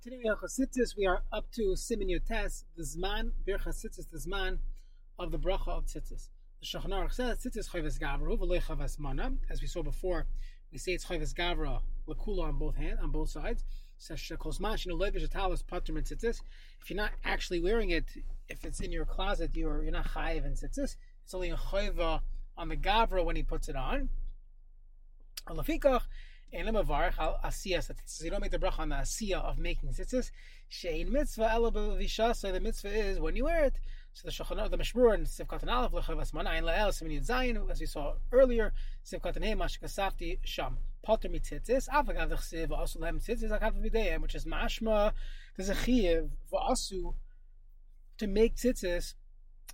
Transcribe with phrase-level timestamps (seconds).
[0.00, 4.58] Continuing Chasitis, we are up to Simin Yotes, the Zman, Bir Chasitis, the Zman
[5.18, 6.28] of the Bracha of Tzitzis.
[6.60, 9.32] The Shulchan Aruch says, Tzitzis Chayves Gavra, V'lei Chavas Mana.
[9.50, 10.26] As we saw before,
[10.70, 13.64] we say it's Chayves Gavra, Lakula on both hands, on both sides.
[13.96, 16.42] Says Shekosmash, you know, Levish Atalis Patrim Tzitzis.
[16.80, 18.04] If you're not actually wearing it,
[18.48, 20.94] if it's in your closet, you're, you're not Chayiv in Tzitzis.
[21.24, 22.20] It's only a Chayva
[22.56, 24.10] on the Gavra when he puts it on.
[25.48, 26.02] Alafikach,
[26.52, 30.30] you don't make the bracha on the asiyah of making tzitzis.
[30.70, 32.34] Shein mitzvah ela b'visha.
[32.34, 33.78] So the mitzvah is when you wear it.
[34.14, 37.80] So the shachanah, the mashmur, and sivkat and aleph lechavas manayin lael simin zayin, as
[37.80, 38.72] we saw earlier.
[39.04, 41.88] Sivkat and mashkasafti sham potter mitzitzis.
[41.88, 45.12] Avagav dechsiv also lem tzitzis akav b'deyim, which is mashma.
[45.56, 47.14] There's a chiyuv v'asu
[48.18, 49.14] to make tzitzis.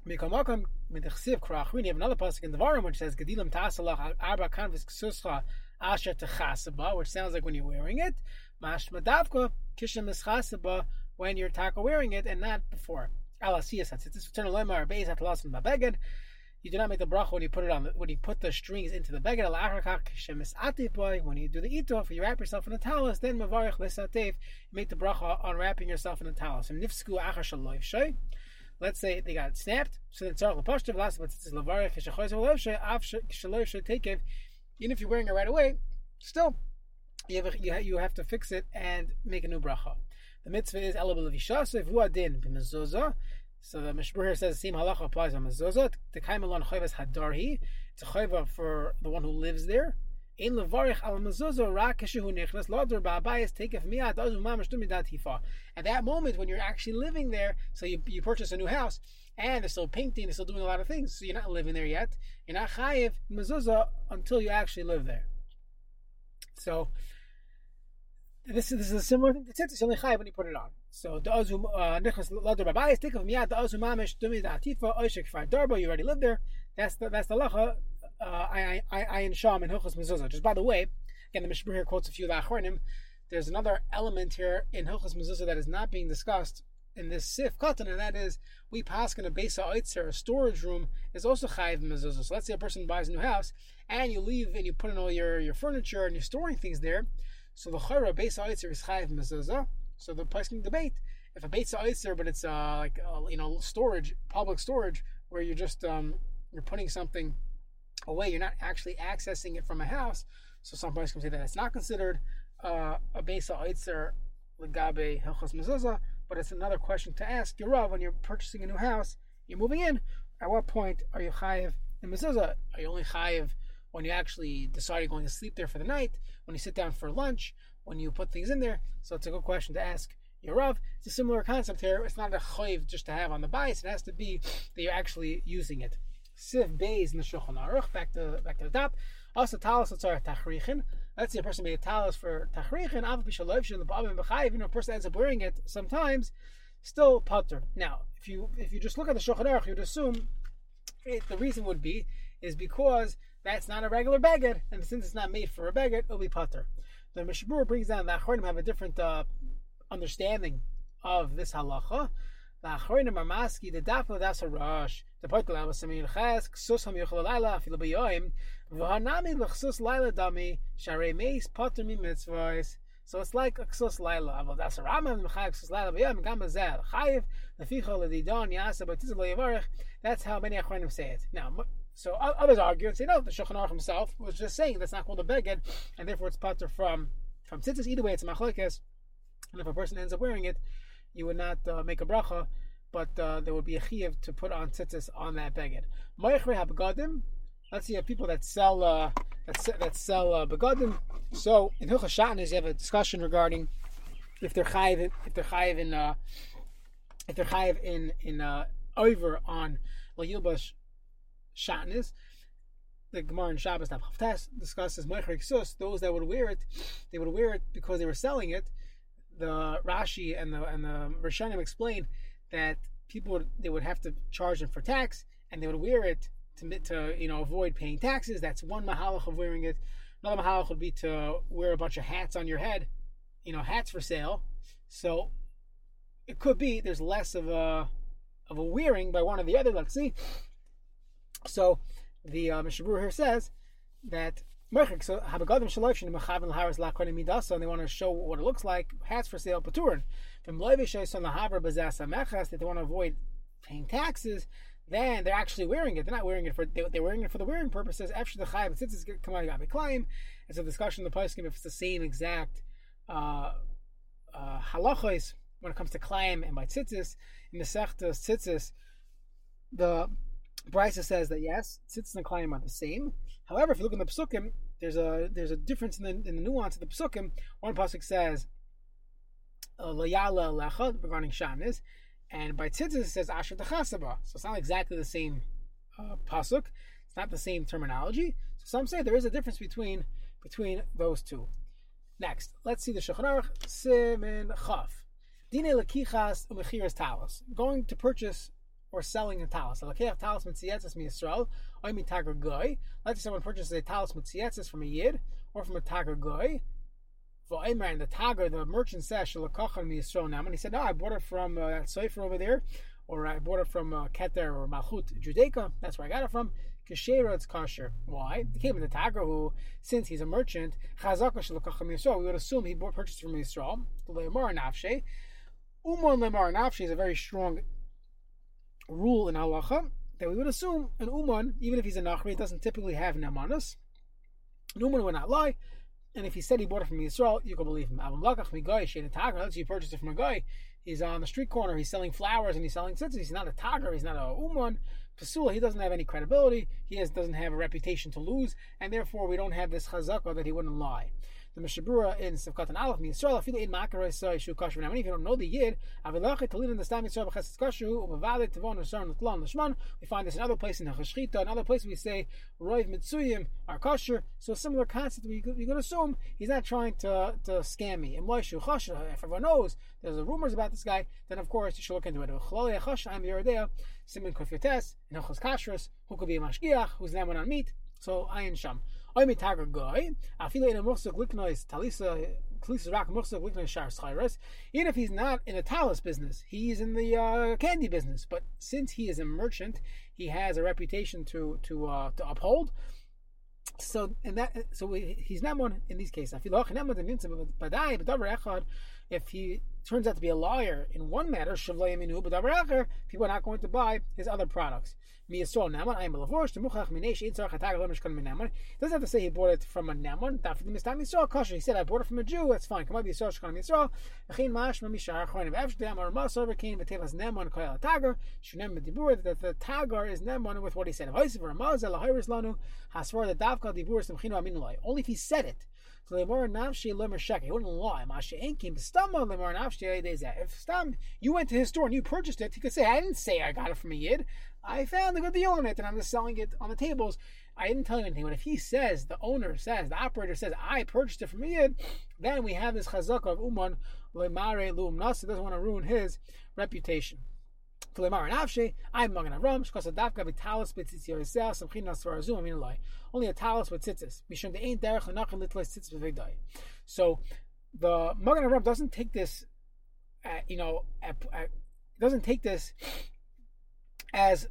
[0.07, 1.83] Mikamakam midechsiv krachrin.
[1.83, 5.43] You have another pasuk in the Varim which says gedilim tasalach arba kanvis ksuscha
[5.85, 8.15] asher techasaba, which sounds like when you're wearing it.
[8.63, 13.11] Mashma davka kishim chasaba when you're taka wearing it and not before.
[13.43, 15.97] Alasiyas hatzitzis v'tern lemar beis hatlasim babeged.
[16.63, 18.51] You do not make the bracha when you put it on when you put the
[18.51, 19.45] strings into the beged.
[20.63, 21.23] Atipoy.
[21.23, 23.19] When you do the itof, you wrap yourself in a talus.
[23.19, 24.15] Then mavarich lesatev.
[24.15, 24.33] You
[24.73, 26.71] make the bracha on wrapping yourself in a talus.
[26.71, 28.15] And nifsku achar.
[28.81, 29.99] Let's say they got snapped.
[30.11, 34.21] So then tzarich lepashtav last but it's v'loy shay av shaloy shay takev
[34.79, 35.77] even if you're wearing it right away,
[36.19, 36.57] still
[37.29, 39.95] you have, a, you, have, to fix it and make a new bracha.
[40.45, 43.15] The mitzvah is elabel v'ishasa v'uadin b'mezuzah.
[43.63, 45.93] So the Mishbur says the same halacha applies on mezuzah.
[46.13, 47.61] The kaimelon chayvas hadarhi.
[47.95, 49.97] It's a chayva for the one who lives there.
[50.39, 55.41] Ein levarich al mezuzah rak kashehu nechnas lador ba'abayis takef miyad azu mamash tumidat hifa.
[55.79, 59.01] At that moment when you're actually living there, so you, you purchase a new house,
[59.37, 61.17] and they're still painting, they're still doing a lot of things.
[61.19, 62.17] So you're not living there yet.
[62.47, 65.25] You're not chayiv mezuzah until you actually live there.
[66.57, 66.89] So
[68.47, 69.83] this is, this is a similar thing to tzitzis.
[69.83, 70.71] Only chayiv when you put it on.
[70.91, 74.59] So the azu uh, nichas ladar babayis take of miyad the azu mamish dumi da
[74.59, 75.81] atifa oishik far darbo.
[75.81, 76.41] You already live there.
[76.77, 77.75] That's the that's the lacha.
[78.21, 80.29] Uh, I I I in sham and hilchos mezuzah.
[80.29, 80.87] Just by the way,
[81.35, 82.79] again the Mishmur here quotes a few of the achronim.
[83.31, 86.63] There's another element here in hilchos mezuzah that is not being discussed
[86.97, 88.39] in this sif cotton, and that is
[88.71, 92.25] we pass in a base oitzer, a storage room is also chayiv mezuzah.
[92.25, 93.53] So let's say a person buys a new house
[93.89, 96.81] and you leave and you put in all your, your furniture and you're storing things
[96.81, 97.07] there.
[97.55, 99.67] So the chayra base oitzer is chayiv mezuzah.
[99.97, 100.95] So the place can debate
[101.37, 105.43] if a base oitzer, but it's uh, like uh, you know storage, public storage, where
[105.43, 106.15] you're just um,
[106.53, 107.35] you're putting something
[108.07, 110.25] away, you're not actually accessing it from a house.
[110.63, 112.21] So some place can say that it's not considered
[112.63, 114.13] uh, a base oitzer
[114.61, 115.99] legabe hilchos mezuzah
[116.29, 119.59] but it's another question to ask your Rav when you're purchasing a new house, you're
[119.59, 120.01] moving in.
[120.41, 122.55] At what point are you chayiv in mezuzah?
[122.75, 123.51] Are you only chayiv
[123.93, 126.13] when you actually decide you're going to sleep there for the night?
[126.45, 127.55] When you sit down for lunch?
[127.85, 128.81] When you put things in there?
[129.03, 130.11] So it's a good question to ask
[130.43, 130.79] your Rav.
[130.99, 132.03] It's a similar concept here.
[132.05, 133.85] It's not a chayiv just to have on the bias.
[133.85, 134.41] It has to be
[134.75, 135.97] that you're actually using it.
[136.37, 137.93] Siv Beis in the Shulchan Aruch.
[137.93, 138.97] Back to back to the top.
[139.37, 140.83] Also, talis are tachrichin.
[141.17, 143.05] Let's say a person made a talis for tachrichin.
[143.05, 144.53] Av b'shalov the b'avim b'chayiv.
[144.53, 146.33] You know, a person ends up wearing it sometimes.
[146.83, 147.63] Still putter.
[147.77, 150.29] Now, if you if you just look at the Shulchan Aruch, you'd assume
[151.05, 152.07] it, the reason would be
[152.43, 156.05] is because that's not a regular beged, and since it's not made for a beged,
[156.05, 156.67] it'll be putter.
[157.15, 159.25] The Mishmur brings down that Achronim have a different uh,
[159.91, 160.63] understanding
[161.03, 162.11] of this halacha.
[162.63, 165.03] The Achronim are maski the dafla das harash.
[165.21, 168.33] The poitel semi ches ksus ham yochel laila afilu
[168.75, 172.77] v'hanami l'chsus laila dami sharei meis potter mi mitzvahs.
[173.05, 174.45] So it's like a ksus laila.
[174.45, 177.25] Aval das haramam m'chayiv ksus laila beyoim gam bazel chayiv
[177.61, 179.65] leficha ledidon yasa but tizal yavarich.
[180.03, 181.27] That's how many Achronim say it.
[181.33, 181.65] Now.
[181.97, 183.21] So others argue and say no.
[183.21, 185.61] The Shulchan Aruch himself was just saying that's not called a beged,
[185.97, 187.09] and therefore it's potter from
[187.45, 187.87] from tzitzis.
[187.87, 188.81] Either way, it's machlekes,
[189.53, 190.57] and if a person ends up wearing it,
[191.15, 192.49] you would not uh, make a bracha,
[192.91, 195.83] but uh, there would be a chiyuv to put on tzitzis on that beged.
[196.21, 197.23] Moichre habegadim.
[197.75, 199.11] Let's see, have people that sell uh,
[199.47, 200.97] that, that sell uh, begadim.
[201.33, 203.67] So in Hilchas Shatnez, you have a discussion regarding
[204.41, 206.15] if they're chayiv, if they're chayiv in, uh,
[207.27, 208.67] if they're chayiv in in uh,
[208.97, 209.81] over on
[210.17, 210.71] layilbash
[211.57, 212.13] Shatnez.
[213.11, 215.75] The Gemara in Shabbos Haftas discusses Meicher Sus.
[215.75, 216.61] Those that would wear it,
[217.11, 218.71] they would wear it because they were selling it
[219.37, 222.07] the Rashi and the and the Rishonim explain
[222.53, 222.79] that
[223.09, 226.29] people they would have to charge them for tax, and they would wear it
[226.59, 228.41] to to you know avoid paying taxes.
[228.41, 229.77] That's one mahalach of wearing it.
[230.23, 232.87] Another mahalach would be to wear a bunch of hats on your head,
[233.45, 234.43] you know, hats for sale.
[234.89, 235.31] So
[236.27, 237.89] it could be there's less of a
[238.51, 239.71] of a wearing by one or the other.
[239.71, 240.15] Let's see.
[241.47, 241.79] So
[242.25, 243.51] the uh, here says
[244.09, 244.43] that
[244.73, 248.93] So Habagadim Shaloshin Mechavin Midasa, and they want to show what it looks like.
[249.05, 250.03] Hats for sale, Paturin.
[250.45, 253.17] From Levishay Son Lahavra Bazasa Mechas, that they want to avoid
[253.63, 254.47] paying taxes.
[254.89, 256.05] Then they're actually wearing it.
[256.05, 258.11] They're not wearing it for they, are wearing it for the wearing purposes.
[258.11, 260.07] After the Chayav Tzitzis come out of climb.
[260.49, 262.61] It's a discussion in the poskim if it's the same exact
[263.09, 263.53] uh,
[264.35, 267.17] uh, halachos when it comes to climb and by tzitzis.
[267.53, 268.73] In the Sechtas Tzitzis,
[269.73, 270.09] the
[270.71, 273.15] Brisa says that yes, tzitzis and climb are the same.
[273.47, 276.37] However, if you look in the psukim, there's a there's a difference in the, in
[276.37, 277.31] the nuance of the psukim.
[277.61, 278.47] One pasuk says
[279.79, 281.81] uh, regarding shanis,
[282.35, 284.17] and by tzitzis it says asher dechasaba.
[284.25, 285.43] So it's not exactly the same
[285.99, 286.65] uh, pasuk.
[287.07, 288.35] It's not the same terminology.
[288.59, 290.05] So some say there is a difference between
[290.43, 291.47] between those two.
[292.19, 295.05] Next, let's see the Shulchan Aruch Simin Chaf.
[295.51, 297.43] Dine lekichas umechiras talis.
[297.55, 298.51] Going to purchase
[298.91, 299.81] or selling a talis.
[299.81, 301.47] Lekech talis mitzietzes mi Yisrael,
[301.87, 302.79] oy mi tager goy.
[303.07, 305.21] Let's say someone purchases a talis mitzietzes from a yid
[305.55, 306.61] or from a tager goy.
[307.51, 310.39] V'omer and the tager, the merchant says shalakachan now.
[310.41, 312.63] And he said, no, I bought it from uh, that Sefer over there,
[313.07, 315.73] or I bought it from uh, Keter or Malchut Judaica.
[315.81, 316.53] That's where I got it from.
[316.91, 317.93] Kashera, it's kosher.
[318.07, 318.45] Why?
[318.55, 322.19] It came in the tager who, since he's a merchant, chazaka shalakachan Yisrael.
[322.19, 323.85] We would assume he bought purchased from Yisrael.
[324.07, 325.03] The le'amar nafshe.
[325.87, 327.61] Umar lemar nafshe is a very strong
[328.89, 332.63] rule in halacha that we would assume an uman, even if he's a nachri, doesn't
[332.63, 333.77] typically have namanas.
[334.75, 335.55] An uman would not lie,
[336.15, 338.01] and if he said he bought it from Yisrael, you can believe him.
[338.23, 340.45] Let's you purchase it from a guy.
[340.85, 341.77] He's on the street corner.
[341.77, 343.17] He's selling flowers and he's selling tzitzis.
[343.17, 343.93] He's not a tagar.
[343.93, 344.79] He's not a uman.
[345.21, 346.69] Pasula, he doesn't have any credibility.
[346.89, 350.35] He has, doesn't have a reputation to lose, and therefore we don't have this chazakah
[350.35, 351.11] that he wouldn't lie
[351.55, 354.79] the Mishabura in Sivkat and Aleph, Yisrael, Afilu Ein Makaroi Soy Shu Kashu.
[354.79, 358.09] Now, if you don't know the Yid, Avilachet Talin in the Stam Yisrael B'Ches Kashu,
[358.09, 359.77] Ubavalit Tavon Rasar L'Tlan L'Shman.
[360.01, 362.27] We find this in other places in Hachashchita, another place we say
[362.61, 364.25] Roiv Mitsuyim are kosher.
[364.41, 368.17] So similar concept, we could, we could assume he's not trying to, to scam me.
[368.17, 371.83] And Moishu Chasha, if everyone knows there's rumors about this guy, then of course you
[371.83, 372.31] should look into it.
[372.31, 373.69] Chalali Chasha, I'm Yerodea,
[374.07, 377.73] Simon Kofyotes, and Hilchos Kashrus, who could be a Mashgiach, who's an on meat.
[378.01, 378.81] So Ayin Sham.
[379.17, 383.69] Oy mit tager goy, a fille in a musik liknois talisa talisa rak musik liknois
[383.69, 384.39] shar schairas.
[384.73, 388.27] Even if he's not in a talis business, he's in the uh, candy business.
[388.29, 389.81] But since he is a merchant,
[390.17, 392.73] he has a reputation to to uh, to uphold.
[393.79, 396.33] So and that so he's not one in these cases.
[399.11, 403.43] If he turns out to be a liar in one matter, but people are not
[403.43, 404.95] going to buy his other products.
[405.27, 405.63] Doesn't
[408.91, 410.41] have to say he bought it from a Naman.
[411.49, 412.49] He said, I bought it from a Jew.
[412.51, 412.85] That's fine.
[412.85, 413.05] That
[419.41, 421.09] the Tagar is Naman with what he said.
[424.85, 425.67] Only if he said it.
[426.07, 427.43] So Lemar Nafshi Shek.
[427.43, 428.05] He wouldn't lie.
[428.05, 429.25] Masha Enkim Stama
[430.43, 433.01] If Stam, you went to his store and you purchased it, he could say, I
[433.01, 434.27] didn't say I got it from a Yid.
[434.63, 437.17] I found a good deal on it and I'm just selling it on the tables.
[437.57, 438.25] I didn't tell you anything.
[438.25, 441.47] But if he says, the owner says, the operator says, I purchased it from a
[441.47, 441.77] Yid,
[442.21, 443.79] then we have this chazaka of Uman
[444.15, 446.19] Lemare Lum Nasa doesn't want to ruin his
[446.57, 447.19] reputation.
[447.97, 448.09] Only
[453.29, 454.23] a talis with tzitzis.
[454.31, 456.31] Mishum the ain't derech lenachim litlis tzitzis v'vigdai.
[456.87, 457.21] So
[457.79, 459.45] the Magen Avraham doesn't take this,
[460.25, 461.45] uh, you know, uh, uh,
[462.01, 462.73] doesn't take this
[464.13, 464.49] as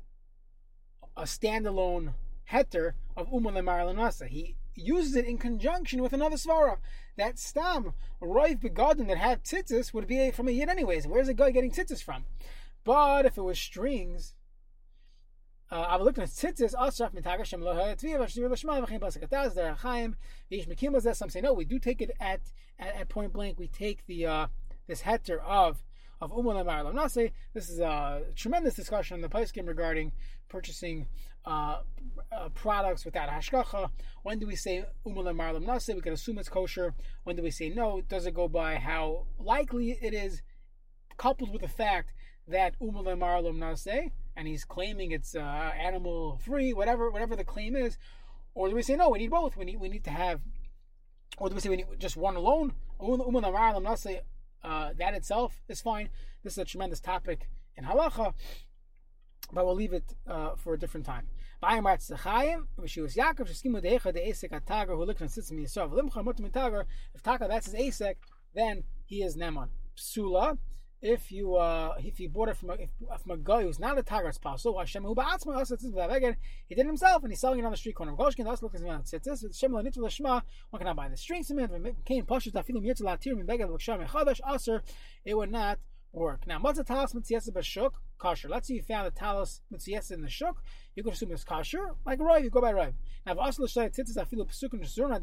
[1.16, 2.14] a standalone
[2.52, 6.78] heter of Uman Lemar He uses it in conjunction with another svara.
[7.18, 11.06] That stam, Roiv Begadin that had tzitzis would be from a yid anyways.
[11.06, 12.26] Where's the guy getting tzitzis from?
[12.84, 14.34] But if it was strings,
[15.72, 16.30] uh, I'll look at
[16.78, 19.78] I'll shak mit Tagashimloha Triva Shiva Shmachim Basakataz,
[20.52, 21.16] Makimaza.
[21.16, 22.42] some say no, we do take it at,
[22.78, 23.58] at, at point blank.
[23.58, 24.48] We take the uh,
[24.88, 25.84] this heter of
[26.22, 27.32] of Umar Nase.
[27.54, 30.12] This is a tremendous discussion in the Paiskim regarding
[30.48, 31.08] purchasing
[31.46, 31.80] uh,
[32.32, 33.90] uh, products without hashgacha.
[34.22, 35.96] When do we say Umar Nase?
[35.96, 36.94] We can assume it's kosher.
[37.24, 38.02] When do we say no?
[38.02, 40.42] Does it go by how likely it is,
[41.18, 42.14] coupled with the fact
[42.48, 47.76] that Umar Marlum Nase, and he's claiming it's uh, animal free, whatever whatever the claim
[47.76, 47.98] is,
[48.54, 49.10] or do we say no?
[49.10, 49.58] We need both.
[49.58, 50.42] We need we need to have,
[51.38, 52.74] or do we say we need just one alone?
[53.02, 54.20] Umar Marlum Nase,
[54.64, 56.10] uh, that itself is fine.
[56.44, 58.34] This is a tremendous topic in halacha,
[59.52, 61.28] but we'll leave it uh, for a different time.
[61.66, 61.70] If
[67.24, 68.16] taka that's his asek,
[68.54, 69.70] then he is neman.
[69.96, 70.58] Psula
[71.04, 72.90] if you uh, if you bought it from a, if,
[73.22, 76.36] from a guy who's not a Tagart possible, Hashem who ba'atzma
[76.70, 78.14] he did it himself and he's selling it on the street corner.
[78.14, 80.42] Lo nitzu l'shma.
[80.70, 81.96] One cannot buy the strings from it.
[82.06, 84.02] Kain pashut afilim yitzu latir min beged l'kshem
[84.56, 84.82] aser.
[85.26, 85.78] It would not
[86.14, 86.48] work.
[86.48, 87.92] Now, talis mitzvah b'shuk?
[88.24, 88.48] Kosher.
[88.48, 90.64] Let's say you found a talis mitzvah in the shuk.
[90.96, 92.46] You could assume it's kosher, like rive.
[92.46, 92.94] You go by rive.
[93.26, 95.20] Now, if also tzitzis afilu pesukim zurna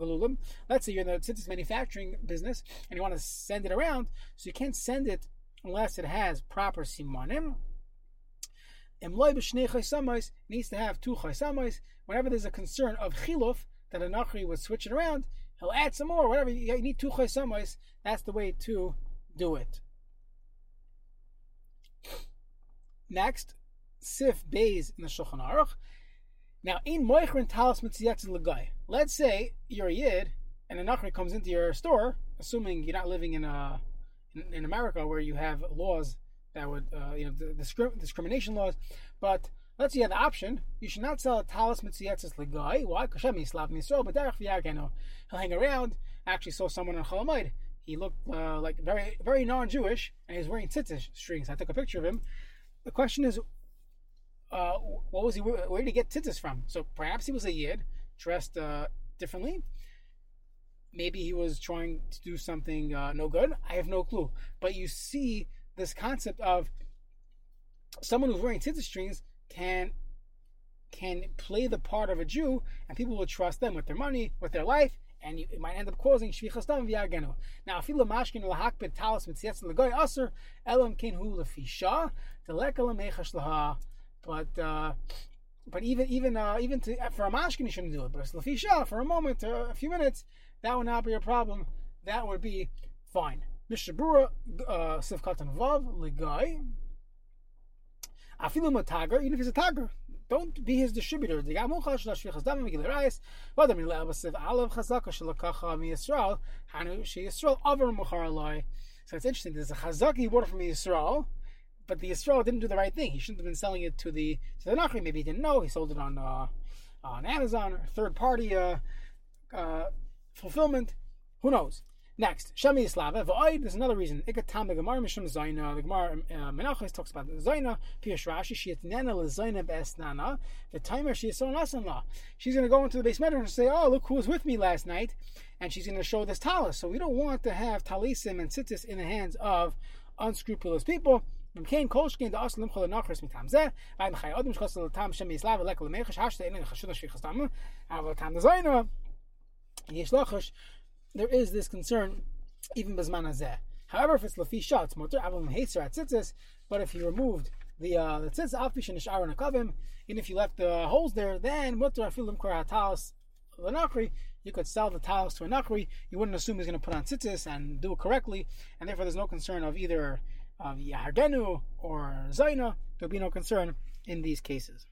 [0.00, 0.38] galulim.
[0.66, 4.06] Let's say you're in the tzitzis manufacturing business and you want to send it around,
[4.36, 5.28] so you can't send it
[5.62, 7.56] unless it has proper simonim.
[9.02, 11.80] Emloy b'shnei chaysamais needs to have two chaysamais.
[12.06, 15.26] Whenever there's a concern of chiluf that a nachri would switch it around,
[15.60, 16.30] he'll add some more.
[16.30, 17.76] Whatever you need two chaysamais.
[18.02, 18.94] That's the way to
[19.36, 19.82] do it.
[23.08, 23.54] Next,
[24.00, 25.74] Sif Bays in the Shulchan Aruch.
[26.64, 28.68] Now, in Moichrin Talis Mitziyatzis Lagai.
[28.88, 30.32] Let's say you're a Yid
[30.70, 33.80] and a Nachri comes into your store, assuming you're not living in a
[34.34, 36.16] in, in America where you have laws
[36.54, 38.74] that would, uh, you know, the, the discrimination laws.
[39.20, 40.60] But let's say you have the option.
[40.80, 42.86] You should not sell a talis mitziyatzis legai.
[42.86, 43.06] Why?
[43.06, 44.90] Because Hashem Slav Yisrael, but derech v'yagenu.
[45.30, 45.96] He'll hang around.
[46.26, 47.50] I actually saw someone in Chalamayid.
[47.84, 51.48] He looked uh, like very, very non-Jewish, and he was wearing tzitzis strings.
[51.48, 52.20] I took a picture of him,
[52.84, 53.38] the question is,
[54.50, 54.72] uh,
[55.10, 55.40] what was he?
[55.40, 56.64] Where did he get tzitzis from?
[56.66, 57.84] So perhaps he was a yid
[58.18, 59.62] dressed uh, differently.
[60.92, 63.54] Maybe he was trying to do something uh, no good.
[63.68, 64.30] I have no clue.
[64.60, 66.68] But you see this concept of
[68.02, 69.92] someone who's wearing tzitzis strings can
[70.90, 74.32] can play the part of a Jew, and people will trust them with their money,
[74.40, 77.34] with their life, and you, it might end up causing shvichas dam v'yagenu.
[77.66, 80.32] Now, afilu mashkin lahakbid talis mitzietz legoy aser
[80.66, 82.10] elam kin hu lefisha
[82.48, 83.76] telekal mechash laha.
[84.26, 84.92] But uh,
[85.66, 88.12] but even even uh, even to, for a mashkin you shouldn't do it.
[88.12, 90.24] But lefisha for a moment, uh, a few minutes,
[90.62, 91.66] that would not be a problem.
[92.04, 92.70] That would be
[93.12, 93.44] fine.
[93.70, 94.28] Mishabura
[94.66, 96.64] uh, sivkatan vav legoy.
[98.40, 99.88] Afilu matager, even if he's a tagger,
[100.32, 101.42] don't be his distributor.
[101.42, 101.48] So
[109.16, 109.52] it's interesting.
[109.52, 111.26] There's a chazak he bought from Yisrael,
[111.86, 113.10] but the Yisrael didn't do the right thing.
[113.10, 115.02] He shouldn't have been selling it to the to the Nachri.
[115.02, 115.60] Maybe he didn't know.
[115.60, 116.46] He sold it on uh,
[117.04, 118.78] on Amazon or third party uh,
[119.52, 119.84] uh,
[120.32, 120.94] fulfillment.
[121.42, 121.82] Who knows?
[122.19, 123.23] Next, Shemi Yislava.
[123.23, 124.23] V'oid, there's another reason.
[124.27, 125.75] Ikatam the Gemara Mishum Zaina.
[125.75, 127.77] The Gemara uh, Menachos talks about Zaina.
[128.01, 128.55] Piyash Rashi.
[128.55, 130.39] She nana lezaina be'esnana.
[130.71, 132.03] The timer she is so law.
[132.39, 134.45] She's going to go into the base bedroom and say, "Oh, look who was with
[134.45, 135.13] me last night,"
[135.59, 136.79] and she's going to show this talis.
[136.79, 139.75] So we don't want to have talisim and tzitzis in the hands of
[140.17, 141.21] unscrupulous people.
[141.55, 143.67] ומכן כל שכן דאס למחול לנחרס מטעם זה,
[143.99, 147.39] ועד חי אדם שחוס לטעם שם יסלב ולקל למחש, השתה אין חשוד השפיך סתם,
[147.91, 148.69] אבל טעם דזיינו,
[149.89, 150.51] יש לחש
[151.14, 152.22] there is this concern
[152.76, 153.58] even bezman hazeh.
[153.86, 156.32] However, if it's lafi shots, motor avim haser at tzitzis,
[156.68, 159.72] but if you removed the uh, the tzitzis afish and ishar akavim,
[160.08, 163.12] and if you left the holes there, then motor afilim kor hatalos
[163.58, 164.10] lanakri,
[164.44, 165.88] you could sell the tiles to a nakri.
[166.10, 168.46] You wouldn't assume he's going to put on tzitzis and do it correctly,
[168.80, 170.20] and therefore there's no concern of either
[170.58, 172.74] of yahardenu or zaina.
[172.98, 173.74] There'll be no concern
[174.06, 174.86] in these cases.